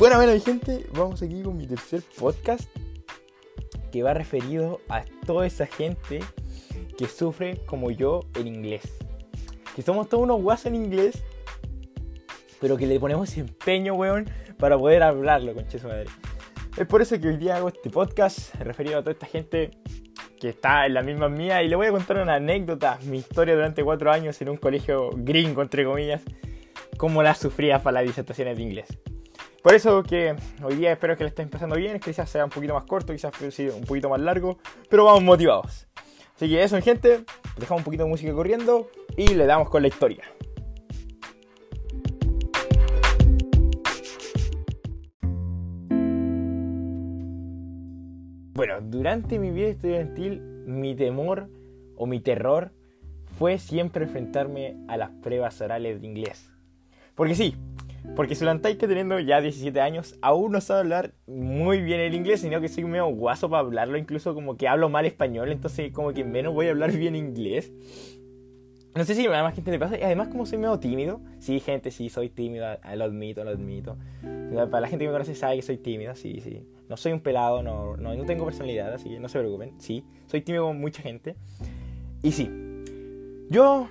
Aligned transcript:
Bueno, 0.00 0.16
bueno, 0.16 0.32
gente, 0.42 0.86
vamos 0.94 1.20
aquí 1.20 1.42
con 1.42 1.58
mi 1.58 1.66
tercer 1.66 2.02
podcast 2.18 2.70
que 3.92 4.02
va 4.02 4.14
referido 4.14 4.80
a 4.88 5.04
toda 5.26 5.46
esa 5.46 5.66
gente 5.66 6.20
que 6.96 7.06
sufre 7.06 7.60
como 7.66 7.90
yo 7.90 8.20
en 8.34 8.46
inglés. 8.46 8.80
Que 9.76 9.82
somos 9.82 10.08
todos 10.08 10.24
unos 10.24 10.40
guasos 10.40 10.68
en 10.68 10.76
inglés, 10.76 11.22
pero 12.62 12.78
que 12.78 12.86
le 12.86 12.98
ponemos 12.98 13.36
empeño, 13.36 13.92
weón, 13.92 14.24
para 14.58 14.78
poder 14.78 15.02
hablarlo, 15.02 15.52
con 15.52 15.70
su 15.70 15.86
madre. 15.86 16.06
Es 16.78 16.86
por 16.86 17.02
eso 17.02 17.20
que 17.20 17.28
hoy 17.28 17.36
día 17.36 17.56
hago 17.56 17.68
este 17.68 17.90
podcast 17.90 18.54
referido 18.54 18.96
a 18.96 19.02
toda 19.02 19.12
esta 19.12 19.26
gente 19.26 19.70
que 20.40 20.48
está 20.48 20.86
en 20.86 20.94
la 20.94 21.02
misma 21.02 21.28
mía 21.28 21.62
y 21.62 21.68
le 21.68 21.76
voy 21.76 21.88
a 21.88 21.92
contar 21.92 22.22
una 22.22 22.36
anécdota, 22.36 22.98
mi 23.04 23.18
historia 23.18 23.54
durante 23.54 23.84
cuatro 23.84 24.10
años 24.10 24.40
en 24.40 24.48
un 24.48 24.56
colegio 24.56 25.10
gringo, 25.12 25.60
entre 25.60 25.84
comillas, 25.84 26.22
cómo 26.96 27.22
la 27.22 27.34
sufría 27.34 27.82
para 27.82 28.00
las 28.00 28.04
disertaciones 28.04 28.56
de 28.56 28.62
inglés. 28.62 28.88
Por 29.62 29.74
eso 29.74 30.02
que 30.02 30.34
hoy 30.62 30.76
día 30.76 30.92
espero 30.92 31.18
que 31.18 31.24
le 31.24 31.28
estén 31.28 31.50
pasando 31.50 31.76
bien, 31.76 32.00
quizás 32.00 32.30
sea 32.30 32.44
un 32.44 32.50
poquito 32.50 32.72
más 32.72 32.84
corto, 32.84 33.12
quizás 33.12 33.30
un 33.76 33.84
poquito 33.84 34.08
más 34.08 34.18
largo, 34.18 34.56
pero 34.88 35.04
vamos 35.04 35.22
motivados. 35.22 35.86
Así 36.34 36.48
que 36.48 36.62
eso, 36.62 36.80
gente, 36.80 37.24
dejamos 37.58 37.80
un 37.80 37.84
poquito 37.84 38.04
de 38.04 38.08
música 38.08 38.32
corriendo 38.32 38.88
y 39.18 39.34
le 39.34 39.44
damos 39.44 39.68
con 39.68 39.82
la 39.82 39.88
historia. 39.88 40.24
Bueno, 48.54 48.80
durante 48.80 49.38
mi 49.38 49.50
vida 49.50 49.68
estudiantil, 49.68 50.40
mi 50.40 50.94
temor 50.94 51.50
o 51.96 52.06
mi 52.06 52.20
terror 52.20 52.72
fue 53.38 53.58
siempre 53.58 54.04
enfrentarme 54.06 54.78
a 54.88 54.96
las 54.96 55.10
pruebas 55.10 55.60
orales 55.60 56.00
de 56.00 56.06
inglés. 56.06 56.50
Porque 57.14 57.34
sí, 57.34 57.54
porque 58.16 58.34
que 58.34 58.86
teniendo 58.86 59.18
ya 59.20 59.40
17 59.40 59.80
años 59.80 60.16
aún 60.22 60.52
no 60.52 60.60
sabe 60.60 60.80
hablar 60.80 61.14
muy 61.26 61.80
bien 61.82 62.00
el 62.00 62.14
inglés, 62.14 62.40
sino 62.40 62.60
que 62.60 62.68
soy 62.68 62.84
medio 62.84 63.06
guaso 63.06 63.48
para 63.48 63.60
hablarlo, 63.60 63.96
incluso 63.98 64.34
como 64.34 64.56
que 64.56 64.68
hablo 64.68 64.88
mal 64.88 65.06
español, 65.06 65.52
entonces 65.52 65.92
como 65.92 66.12
que 66.12 66.24
menos 66.24 66.54
voy 66.54 66.66
a 66.66 66.70
hablar 66.70 66.92
bien 66.92 67.14
inglés. 67.14 67.72
No 68.94 69.04
sé 69.04 69.14
si 69.14 69.24
a 69.26 69.42
más 69.42 69.54
gente 69.54 69.70
le 69.70 69.78
pasa, 69.78 69.96
y 69.96 70.02
además 70.02 70.28
como 70.28 70.46
soy 70.46 70.58
medio 70.58 70.78
tímido, 70.80 71.20
sí 71.38 71.60
gente, 71.60 71.92
sí, 71.92 72.08
soy 72.08 72.28
tímido, 72.28 72.66
lo 72.96 73.04
admito, 73.04 73.44
lo 73.44 73.50
admito. 73.50 73.96
Para 74.52 74.80
la 74.80 74.88
gente 74.88 75.04
que 75.04 75.08
me 75.08 75.12
conoce 75.12 75.34
sabe 75.36 75.56
que 75.56 75.62
soy 75.62 75.78
tímido, 75.78 76.14
sí, 76.16 76.40
sí. 76.40 76.66
No 76.88 76.96
soy 76.96 77.12
un 77.12 77.20
pelado, 77.20 77.62
no, 77.62 77.96
no, 77.96 78.14
no 78.16 78.24
tengo 78.24 78.44
personalidad, 78.44 78.92
así 78.92 79.08
que 79.08 79.20
no 79.20 79.28
se 79.28 79.38
preocupen, 79.38 79.80
sí. 79.80 80.04
Soy 80.26 80.40
tímido 80.40 80.64
con 80.64 80.80
mucha 80.80 81.02
gente. 81.02 81.36
Y 82.22 82.32
sí, 82.32 82.50
yo 83.48 83.88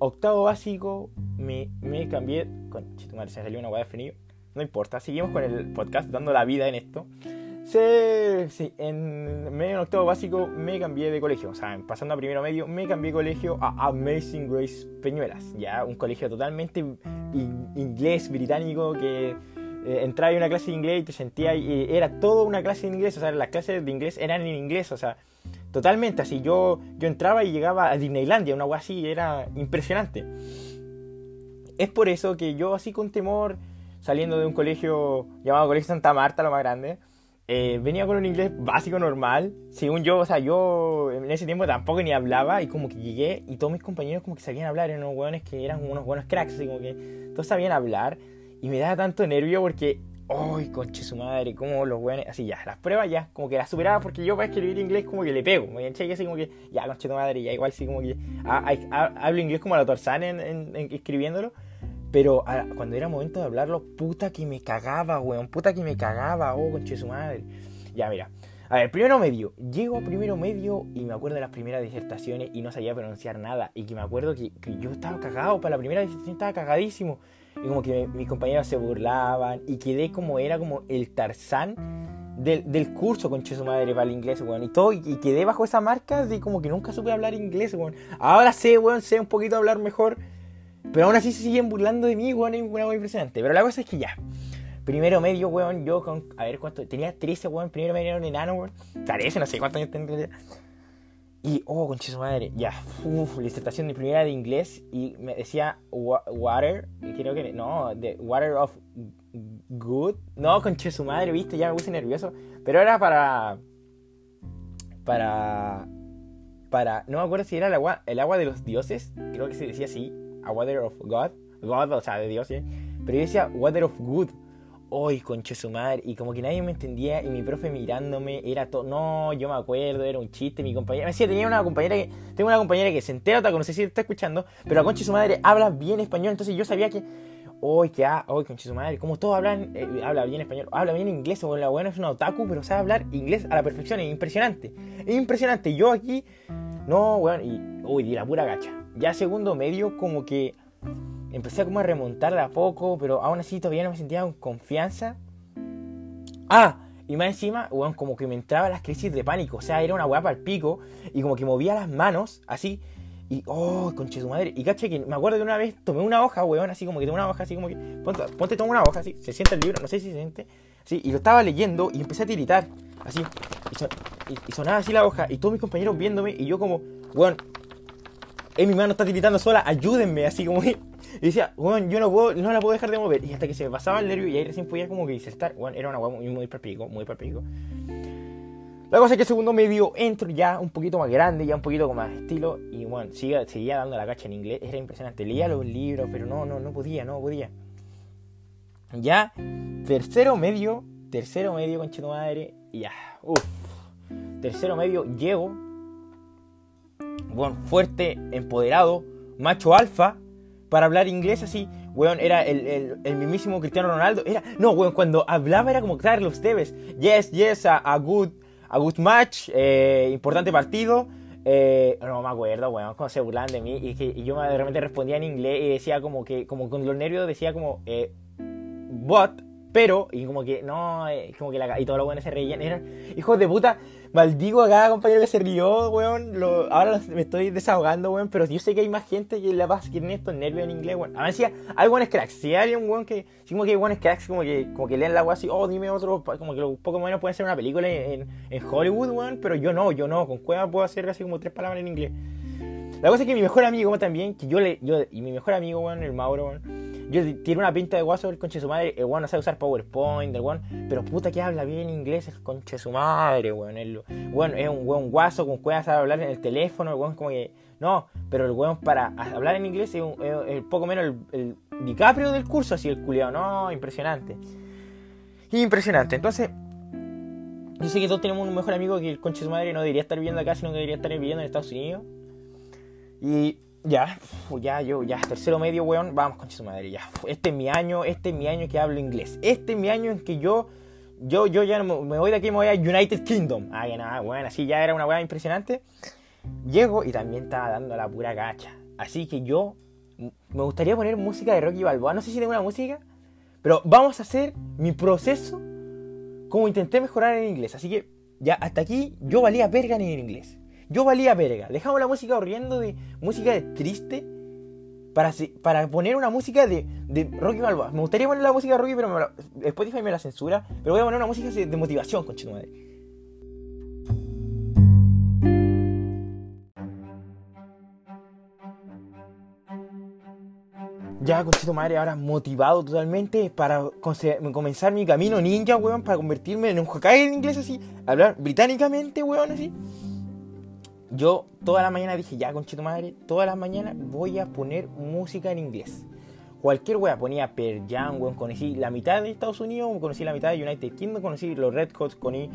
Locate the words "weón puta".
65.20-65.74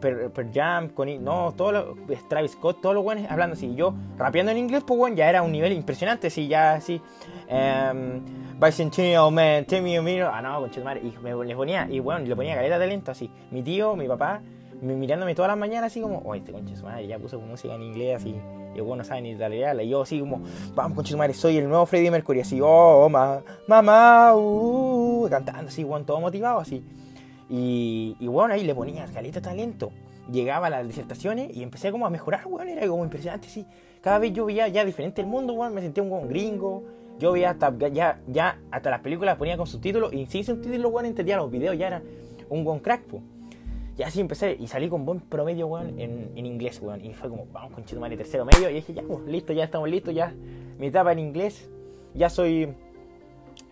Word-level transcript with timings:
Per, 0.00 0.30
per, 0.30 0.52
Jam, 0.52 0.90
conocí, 0.90 1.18
no, 1.18 1.52
todos 1.56 1.72
los, 1.72 2.28
Travis 2.28 2.52
Scott, 2.52 2.80
todos 2.80 2.94
los 2.94 3.04
weones 3.04 3.28
hablando 3.28 3.54
así. 3.54 3.74
Yo 3.74 3.94
rapeando 4.16 4.52
en 4.52 4.58
inglés, 4.58 4.84
pues 4.86 4.98
weón, 4.98 5.16
ya 5.16 5.28
era 5.28 5.42
un 5.42 5.50
nivel 5.50 5.72
impresionante, 5.72 6.28
así, 6.28 6.46
ya 6.46 6.74
así. 6.74 7.00
Um, 7.50 8.20
Bicentennial 8.60 9.32
Man, 9.32 9.64
Tell 9.64 9.82
Me 9.82 10.22
ah 10.22 10.40
no, 10.40 10.60
conchito 10.60 10.84
madre, 10.84 11.00
y 11.02 11.12
me, 11.20 11.34
les 11.44 11.56
ponía, 11.56 11.88
y 11.90 11.98
bueno, 11.98 12.24
le 12.24 12.36
ponía 12.36 12.54
caleta 12.54 12.78
de 12.78 12.84
talento 12.84 13.10
así. 13.10 13.28
Mi 13.50 13.60
tío, 13.62 13.96
mi 13.96 14.06
papá, 14.06 14.40
mirándome 14.82 15.34
todas 15.34 15.48
las 15.48 15.58
mañanas 15.58 15.92
así 15.92 16.00
como, 16.00 16.22
oye, 16.24 16.40
este 16.40 16.52
conche 16.52 16.76
su 16.76 16.84
madre 16.84 17.06
ya 17.06 17.18
puso 17.18 17.40
música 17.40 17.74
en 17.74 17.82
inglés 17.82 18.16
así, 18.16 18.34
y 18.74 18.78
el 18.78 18.84
no 18.84 19.04
sabe 19.04 19.22
ni 19.22 19.30
italiano, 19.30 19.80
y 19.80 19.88
yo 19.88 20.02
así 20.02 20.20
como, 20.20 20.42
vamos 20.74 20.96
conche 20.96 21.12
su 21.12 21.18
madre, 21.18 21.34
soy 21.34 21.58
el 21.58 21.68
nuevo 21.68 21.86
Freddie 21.86 22.10
Mercury, 22.10 22.40
así, 22.40 22.60
oh, 22.62 23.08
mamá, 23.08 23.42
mamá, 23.68 24.34
uh, 24.34 25.28
cantando 25.30 25.68
así, 25.68 25.84
bueno, 25.84 26.04
todo 26.04 26.20
motivado 26.20 26.58
así. 26.58 26.84
Y, 27.54 28.16
bueno, 28.26 28.54
ahí 28.54 28.64
le 28.64 28.74
ponía 28.74 29.04
caleta 29.04 29.42
talento. 29.42 29.92
Llegaba 30.30 30.68
a 30.68 30.70
las 30.70 30.86
disertaciones 30.86 31.54
y 31.54 31.62
empecé 31.62 31.90
como 31.90 32.06
a 32.06 32.10
mejorar, 32.10 32.44
bueno, 32.48 32.70
era 32.70 32.86
como 32.86 33.04
impresionante, 33.04 33.48
sí. 33.48 33.66
Cada 34.00 34.18
vez 34.18 34.32
yo 34.32 34.46
veía 34.46 34.68
ya 34.68 34.86
diferente 34.86 35.20
el 35.20 35.26
mundo, 35.26 35.54
bueno, 35.54 35.74
me 35.74 35.82
sentía 35.82 36.02
un 36.02 36.08
buen 36.08 36.28
gringo. 36.28 36.82
Yo 37.18 37.30
veía 37.32 37.50
hasta, 37.50 37.76
ya, 37.90 38.20
ya, 38.26 38.58
hasta 38.70 38.88
las 38.88 39.00
películas 39.00 39.36
ponía 39.36 39.58
con 39.58 39.66
subtítulos 39.66 40.14
y 40.14 40.24
sin 40.26 40.44
subtítulos, 40.44 40.90
bueno, 40.90 41.08
entendía 41.08 41.36
los 41.36 41.50
videos, 41.50 41.76
ya 41.76 41.88
era 41.88 42.02
un 42.48 42.64
buen 42.64 42.80
crack, 42.80 43.02
pues. 43.02 43.22
Y 43.96 44.02
así 44.02 44.20
empecé 44.20 44.56
y 44.58 44.66
salí 44.68 44.88
con 44.88 45.04
buen 45.04 45.20
promedio, 45.20 45.66
weón, 45.66 46.00
en, 46.00 46.30
en 46.34 46.46
inglés, 46.46 46.80
weón. 46.80 47.04
Y 47.04 47.12
fue 47.12 47.28
como, 47.28 47.46
vamos 47.52 47.72
con 47.72 48.00
madre, 48.00 48.16
tercero 48.16 48.44
medio. 48.44 48.70
Y 48.70 48.74
dije, 48.74 48.94
ya, 48.94 49.02
pues, 49.02 49.20
listo, 49.26 49.52
ya 49.52 49.64
estamos 49.64 49.88
listos, 49.88 50.14
ya. 50.14 50.34
Mi 50.78 50.86
etapa 50.86 51.12
en 51.12 51.18
inglés, 51.18 51.70
ya 52.14 52.30
soy 52.30 52.72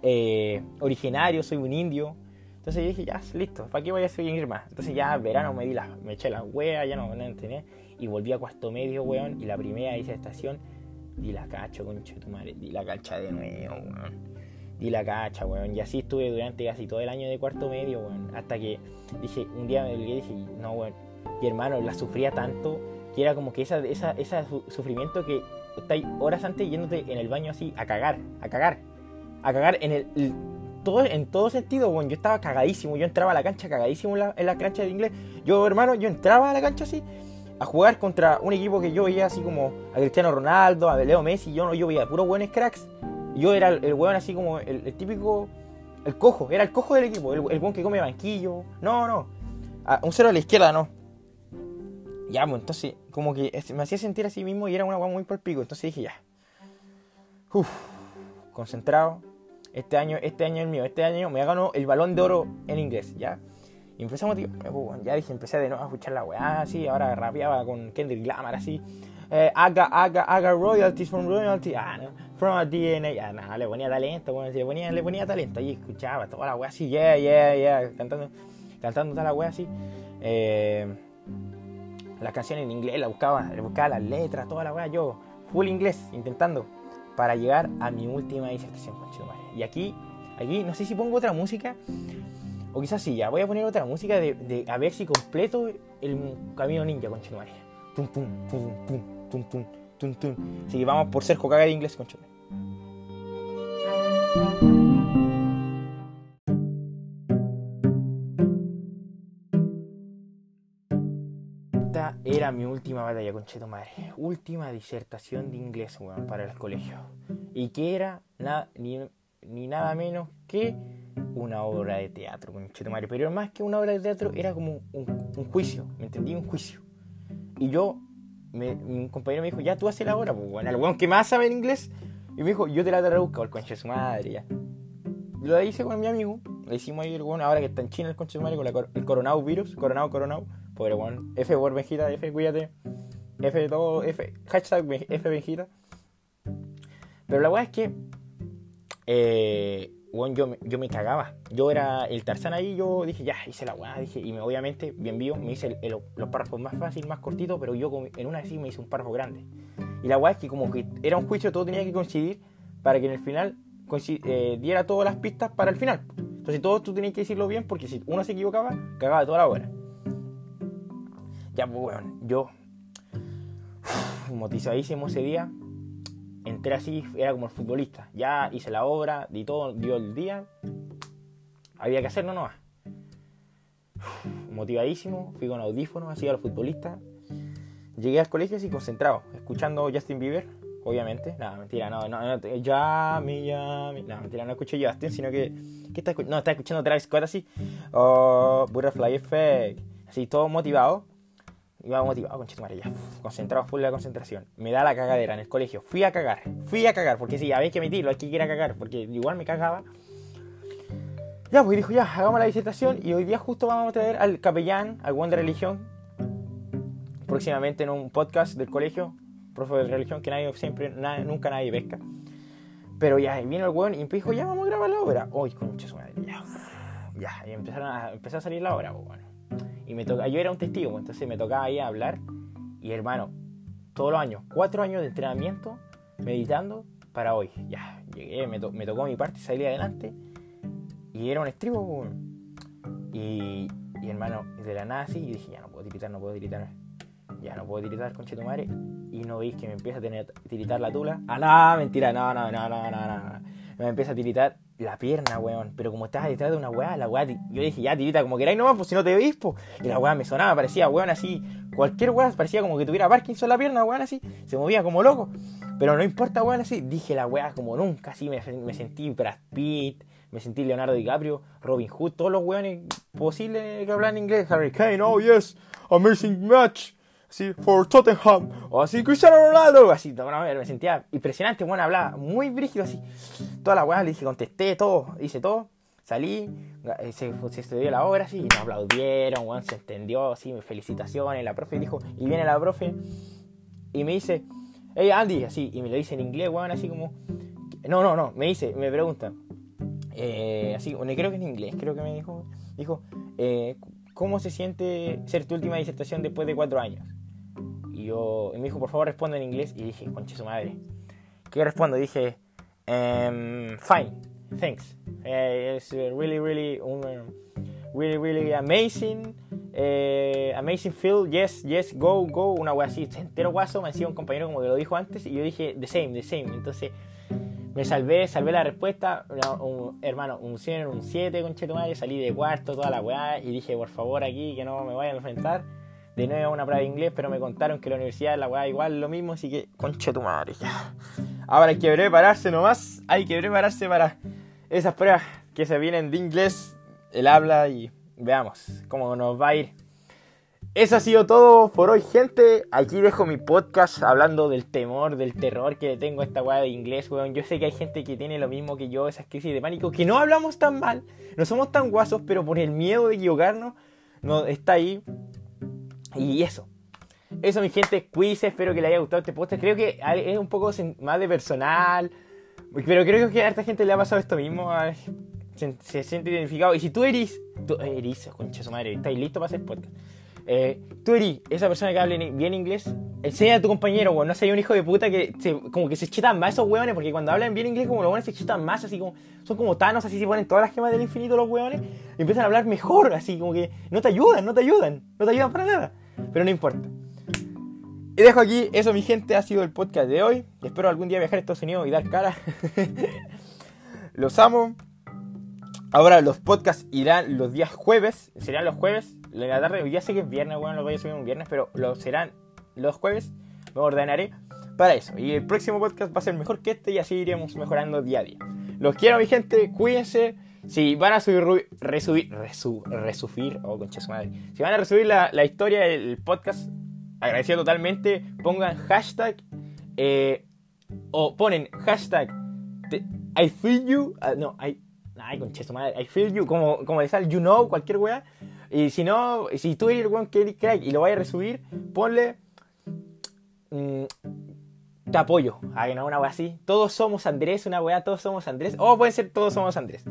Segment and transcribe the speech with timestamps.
[0.03, 2.15] eh, originario, soy un indio.
[2.59, 4.69] Entonces yo dije, ya, listo, ¿para qué voy a seguir más?
[4.69, 7.57] Entonces ya verano me di la, me eché la wea, ya no, no entendí.
[7.99, 9.41] Y volví a cuarto medio, weón.
[9.41, 10.59] Y la primera hice estación,
[11.17, 14.20] di la cacho, concha tu di la cacha de nuevo, weón
[14.81, 15.77] di la cacha, weón.
[15.77, 18.35] Y así estuve durante casi todo el año de cuarto medio, weón.
[18.35, 18.79] Hasta que
[19.21, 20.95] dije, un día me dije, no, weón.
[21.43, 22.81] Y hermano, la sufría tanto
[23.15, 25.43] que era como que esa, esa, ese sufrimiento que
[25.77, 28.79] estáis horas antes yéndote en el baño así a cagar, a cagar,
[29.43, 30.33] a cagar en el,
[30.83, 32.09] todo, en todo sentido, weón.
[32.09, 34.89] Yo estaba cagadísimo, yo entraba a la cancha cagadísimo en la, en la cancha de
[34.89, 35.13] inglés.
[35.45, 37.03] Yo, hermano, yo entraba a la cancha así
[37.59, 41.23] a jugar contra un equipo que yo veía así como a Cristiano Ronaldo, a Leo
[41.23, 42.89] Messi, yo no, yo veía puros buenos cracks
[43.35, 45.49] yo era el, weón así como el, típico.
[46.05, 48.65] El cojo, era el cojo del equipo, el, el weón que come banquillo.
[48.81, 49.27] No, no.
[50.03, 50.89] Un cero a la izquierda, no.
[52.31, 55.25] Ya, pues entonces, como que me hacía sentir así mismo y era una weón muy
[55.25, 55.61] por pico.
[55.61, 56.23] Entonces dije, ya.
[57.53, 57.69] Uf,
[58.53, 59.21] concentrado.
[59.73, 60.85] Este año, este año es mío.
[60.85, 63.39] Este año me ganó el balón de oro en inglés, ya.
[63.99, 64.49] Y empezamos, tío.
[64.49, 66.87] Pues, ya dije, empecé de nuevo a escuchar la weá así.
[66.87, 68.81] Ahora rapeaba con Kendrick Lamar así
[69.31, 73.69] eh, haga, haga, haga royalties from royalty, ah, no, from a DNA, ah, no, le
[73.69, 77.17] ponía talento, bueno, le ponía, le ponía talento, y escuchaba toda la wea así, yeah,
[77.17, 78.29] yeah, yeah, cantando,
[78.83, 79.69] cantando toda la wea así,
[80.21, 80.87] eh,
[82.21, 85.21] las canciones en inglés, la buscaba, le buscaba las letras, toda la wea, yo,
[85.53, 86.67] full inglés, intentando,
[87.17, 88.97] para llegar a mi última disertación,
[89.55, 89.95] y aquí,
[90.39, 91.77] aquí, no sé si pongo otra música,
[92.73, 93.31] o quizás sí, ya.
[93.31, 95.69] Voy a poner otra música de, de a ver si completo
[96.01, 97.21] el camino ninja con
[97.97, 99.67] Pum, pum, pum, pum tun, tun,
[99.99, 100.65] tun, tun.
[100.67, 102.25] Así que vamos por ser Hokage de inglés, conchale.
[111.73, 114.13] Esta era mi última batalla, concheto madre.
[114.17, 116.99] Última disertación de inglés, weón, para el colegio.
[117.55, 119.01] Y que era na, ni,
[119.47, 120.77] ni, nada menos que
[121.35, 123.09] una obra de teatro, concheto madre.
[123.09, 126.35] Pero más que una obra de teatro, era como un, un juicio, ¿me entendí?
[126.35, 126.81] Un juicio.
[127.59, 127.99] Y yo
[128.53, 131.09] me, un compañero me dijo, ya tú haces la obra, pues, bueno, el weón que
[131.09, 131.91] más sabe en inglés.
[132.37, 134.45] Y me dijo, yo te la traduzco, el conche de su madre, ya.
[135.43, 138.11] Lo hice con mi amigo, le hicimos ahí el weón, ahora que está en China
[138.11, 140.47] el conche de su madre, con el coronado virus, coronado, coronado.
[140.75, 141.33] Pobre weón.
[141.37, 142.71] F por Benjita, F, cuídate.
[143.41, 145.69] F todo, F, hashtag F Benjita.
[147.27, 147.93] Pero la weá es que,
[149.07, 151.35] eh, bueno, yo, yo me cagaba.
[151.51, 154.93] Yo era el Tarzán ahí, yo dije, ya, hice la weá, dije, y me, obviamente,
[154.97, 155.79] bien vivo, me hice
[156.17, 159.13] los párrafos más fáciles, más cortitos, pero yo en una así me hice un párrafo
[159.13, 159.45] grande.
[160.03, 162.41] Y la weá es que como que era un juicio, todo tenía que coincidir
[162.83, 163.57] para que en el final
[164.09, 166.01] eh, diera todas las pistas para el final.
[166.17, 169.47] Entonces todos tú tenías que decirlo bien, porque si uno se equivocaba, cagaba toda la
[169.47, 169.71] hora.
[171.55, 172.49] Ya, pues, bueno, yo,
[174.33, 175.51] motivadísimo ese día,
[176.45, 178.09] entré así, era como el futbolista.
[178.15, 180.45] Ya hice la obra, di todo, dio el día.
[181.79, 182.55] Había que hacerlo nomás.
[184.53, 186.99] Motivadísimo, fui con audífonos, así a los futbolistas.
[187.97, 190.47] Llegué al colegio así concentrado, escuchando Justin Bieber,
[190.85, 191.35] obviamente.
[191.39, 194.03] Nada, mentira, no, no, no, ya, mi, ya, mi.
[194.03, 195.53] No, mentira, no escuché Justin, sino que.
[195.93, 196.37] ¿Qué está escuchando?
[196.37, 197.47] No, está escuchando Travis Scott así.
[197.93, 199.81] Oh, Butterfly Effect.
[200.09, 201.05] Así, todo motivado.
[201.83, 202.93] Iba motivado, con ya.
[203.23, 204.45] Concentrado, full la concentración.
[204.57, 205.83] Me da la cagadera en el colegio.
[205.83, 206.43] Fui a cagar.
[206.65, 207.17] Fui a cagar.
[207.17, 208.75] Porque sí, había que emitirlo, hay que ir a cagar.
[208.75, 209.83] Porque igual me cagaba.
[211.51, 213.01] Ya, pues dijo, ya, hagamos la disertación.
[213.03, 215.89] Y hoy día justo vamos a traer al capellán, al buen de religión.
[217.27, 219.15] Próximamente en un podcast del colegio.
[219.55, 220.91] Profe de religión que nadie siempre,
[221.25, 221.99] nunca nadie pesca.
[222.99, 225.29] Pero ya, vino el weón y me dijo, ya vamos a grabar la obra.
[225.33, 226.45] Uy, concha su madre, ya.
[227.19, 229.30] Ya, y empezaron a, empezó a salir la obra, pues bueno.
[229.87, 232.19] Y me toca, yo era un testigo, entonces me tocaba ahí hablar.
[232.81, 233.31] Y hermano,
[233.95, 235.79] todos los años, cuatro años de entrenamiento,
[236.19, 237.51] meditando para hoy.
[237.69, 240.15] Ya, llegué, me, tocó mi parte, salí adelante.
[241.13, 242.07] Y era un estribo.
[243.13, 243.69] Y,
[244.01, 246.69] y hermano, de la nada así, y dije, ya no puedo tiritar, no puedo tiritar.
[247.43, 248.69] Ya no puedo tiritar, con madre.
[249.11, 251.21] Y no veis que me empieza a tener, tiritar la tula.
[251.27, 253.41] Ah, no, mentira, no, no, no, no, no, no.
[253.81, 255.73] Me empieza a tiritar la pierna, weón.
[255.75, 258.59] Pero como estaba detrás de una weá, la weá, yo dije, ya, tirita como queráis
[258.59, 259.57] nomás, pues si no te veis, pues.
[259.83, 261.43] Y la weá me sonaba, parecía, weón, así.
[261.75, 264.21] Cualquier weá, parecía como que tuviera Parkinson la pierna, weón, así.
[264.45, 265.31] Se movía como loco.
[265.79, 266.83] Pero no importa, weón, así.
[266.83, 268.29] Dije la weá como nunca, así.
[268.29, 272.81] Me, me sentí Brad Pitt, me sentí Leonardo DiCaprio, Robin Hood, todos los weones
[273.17, 274.51] posibles que hablan inglés.
[274.51, 275.57] Harry Kane, oh yes,
[275.89, 276.93] amazing match
[277.31, 282.85] así, for Tottenham, o así, Cristiano Ronaldo, así, me sentía impresionante, bueno, hablaba muy brígido,
[282.85, 283.01] así,
[283.63, 285.69] toda la weá, le dije, contesté todo, hice todo,
[286.03, 286.51] salí,
[286.99, 291.55] eh, se, estudió la obra, así, y me aplaudieron, bueno, se entendió, así, felicitaciones, la
[291.55, 292.95] profe dijo, y viene la profe,
[293.93, 294.43] y me dice,
[294.97, 297.13] hey Andy, así, y me lo dice en inglés, weón, así como,
[297.89, 299.33] no, no, no, me dice, me pregunta,
[300.17, 302.45] eh, así, creo que en inglés, creo que me dijo,
[302.77, 303.03] dijo,
[303.39, 303.77] eh,
[304.15, 307.07] ¿cómo se siente ser tu última disertación después de cuatro años?
[308.01, 309.75] Y yo, me dijo, por favor, responde en inglés.
[309.77, 310.75] Y dije, conche su madre.
[311.51, 311.99] ¿Qué respondo?
[311.99, 312.39] Dije,
[312.89, 314.13] um, fine,
[314.59, 314.97] thanks.
[315.07, 317.03] Uh, it's really, really, um,
[317.95, 319.35] really, really amazing.
[320.57, 322.55] Amazing feel, yes, yes, go, go.
[322.55, 323.83] Una wea así, entero guaso.
[323.83, 325.27] Me decía un compañero como que lo dijo antes.
[325.27, 326.55] Y yo dije, the same, the same.
[326.55, 326.93] Entonces,
[327.75, 329.27] me salvé, salvé la respuesta.
[329.61, 331.95] Un, hermano, un 100, un 7, conche tu madre.
[331.95, 333.41] Salí de cuarto, toda la weá.
[333.41, 335.81] Y dije, por favor, aquí, que no me vayan a enfrentar
[336.17, 339.01] de nuevo una prueba de inglés, pero me contaron que la universidad la weá igual
[339.01, 340.55] lo mismo, así que concha tu madre.
[341.47, 344.17] Ahora hay que prepararse nomás, hay que prepararse para
[344.69, 345.23] esas pruebas
[345.55, 346.77] que se vienen de inglés,
[347.13, 349.81] el habla y veamos cómo nos va a ir.
[350.73, 352.65] Eso ha sido todo por hoy, gente.
[352.71, 356.69] Aquí dejo mi podcast hablando del temor, del terror que tengo a esta weá de
[356.69, 357.35] inglés, weón.
[357.35, 359.91] Yo sé que hay gente que tiene lo mismo que yo, esas crisis de pánico,
[359.91, 361.03] que no hablamos tan mal,
[361.37, 363.75] no somos tan guasos, pero por el miedo de equivocarnos,
[364.23, 365.03] no, está ahí.
[366.17, 366.69] Y eso.
[367.43, 368.43] Eso, mi gente, quiz.
[368.45, 369.61] Espero que les haya gustado este podcast.
[369.61, 372.11] Creo que es un poco más de personal.
[372.75, 374.71] Pero creo que a esta gente le ha pasado esto mismo.
[375.55, 376.75] Se, siente identificado.
[376.75, 377.41] Y si tú eres.
[377.67, 379.93] Tú eres, concha su madre, estáis listo para hacer podcast.
[380.47, 384.27] Eh, tú eres esa persona que hable bien inglés, enseña a tu compañero, weón.
[384.27, 385.35] No seas un hijo de puta que
[385.71, 388.25] como que se chitan más esos weones, porque cuando hablan bien inglés, como los weones
[388.25, 389.15] se chitan más, así como.
[389.45, 391.81] Son como tanos, así se ponen todas las gemas del infinito los weones,
[392.19, 395.25] y empiezan a hablar mejor, así como que no te ayudan, no te ayudan, no
[395.25, 395.93] te ayudan para nada.
[396.33, 396.89] Pero no importa.
[398.17, 400.45] Y dejo aquí, eso mi gente, ha sido el podcast de hoy.
[400.63, 402.35] Espero algún día viajar a Estados Unidos y dar cara.
[404.13, 404.77] Los amo.
[405.93, 410.15] Ahora los podcasts irán los días jueves, serán los jueves, la tarde, hoy ya sé
[410.15, 412.31] que es viernes, bueno, los voy a subir un viernes, pero lo serán
[412.77, 413.33] los jueves,
[413.75, 414.31] me ordenaré
[414.77, 415.19] para eso.
[415.19, 418.21] Y el próximo podcast va a ser mejor que este y así iremos mejorando día
[418.21, 418.39] a día.
[418.79, 420.37] Los quiero, mi gente, cuídense.
[420.67, 424.31] Si van a subir, resubir, resubir, oh, concha su madre.
[424.55, 426.71] Si van a resubir la, la historia del podcast,
[427.21, 429.37] agradecido totalmente, pongan hashtag
[429.97, 430.47] eh,
[431.11, 432.31] o ponen hashtag
[433.37, 434.79] I feel you, uh, no, I,
[435.19, 438.25] ay, concha su madre, I feel you, como, como le you know, cualquier weá.
[438.71, 441.19] Y si no, si tú eres el weón que eres crack y lo vayas a
[441.21, 441.61] resubir,
[441.93, 442.37] ponle.
[443.71, 444.05] Mm,
[445.11, 445.59] te apoyo.
[445.75, 446.59] Hagan una weá así.
[446.65, 448.77] Todos somos Andrés, una weá, todos somos Andrés.
[448.79, 450.05] O pueden ser todos somos Andrés.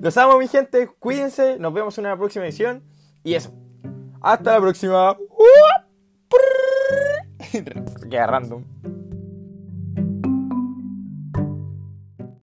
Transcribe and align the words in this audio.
Los 0.00 0.16
amo, 0.16 0.38
mi 0.38 0.48
gente. 0.48 0.88
Cuídense. 0.98 1.58
Nos 1.58 1.72
vemos 1.72 1.96
en 1.98 2.06
una 2.06 2.16
próxima 2.16 2.44
edición. 2.44 2.82
Y 3.22 3.34
eso. 3.34 3.52
Hasta 4.20 4.52
la 4.54 4.60
próxima. 4.60 5.16
Queda 8.10 8.26
random. 8.26 8.64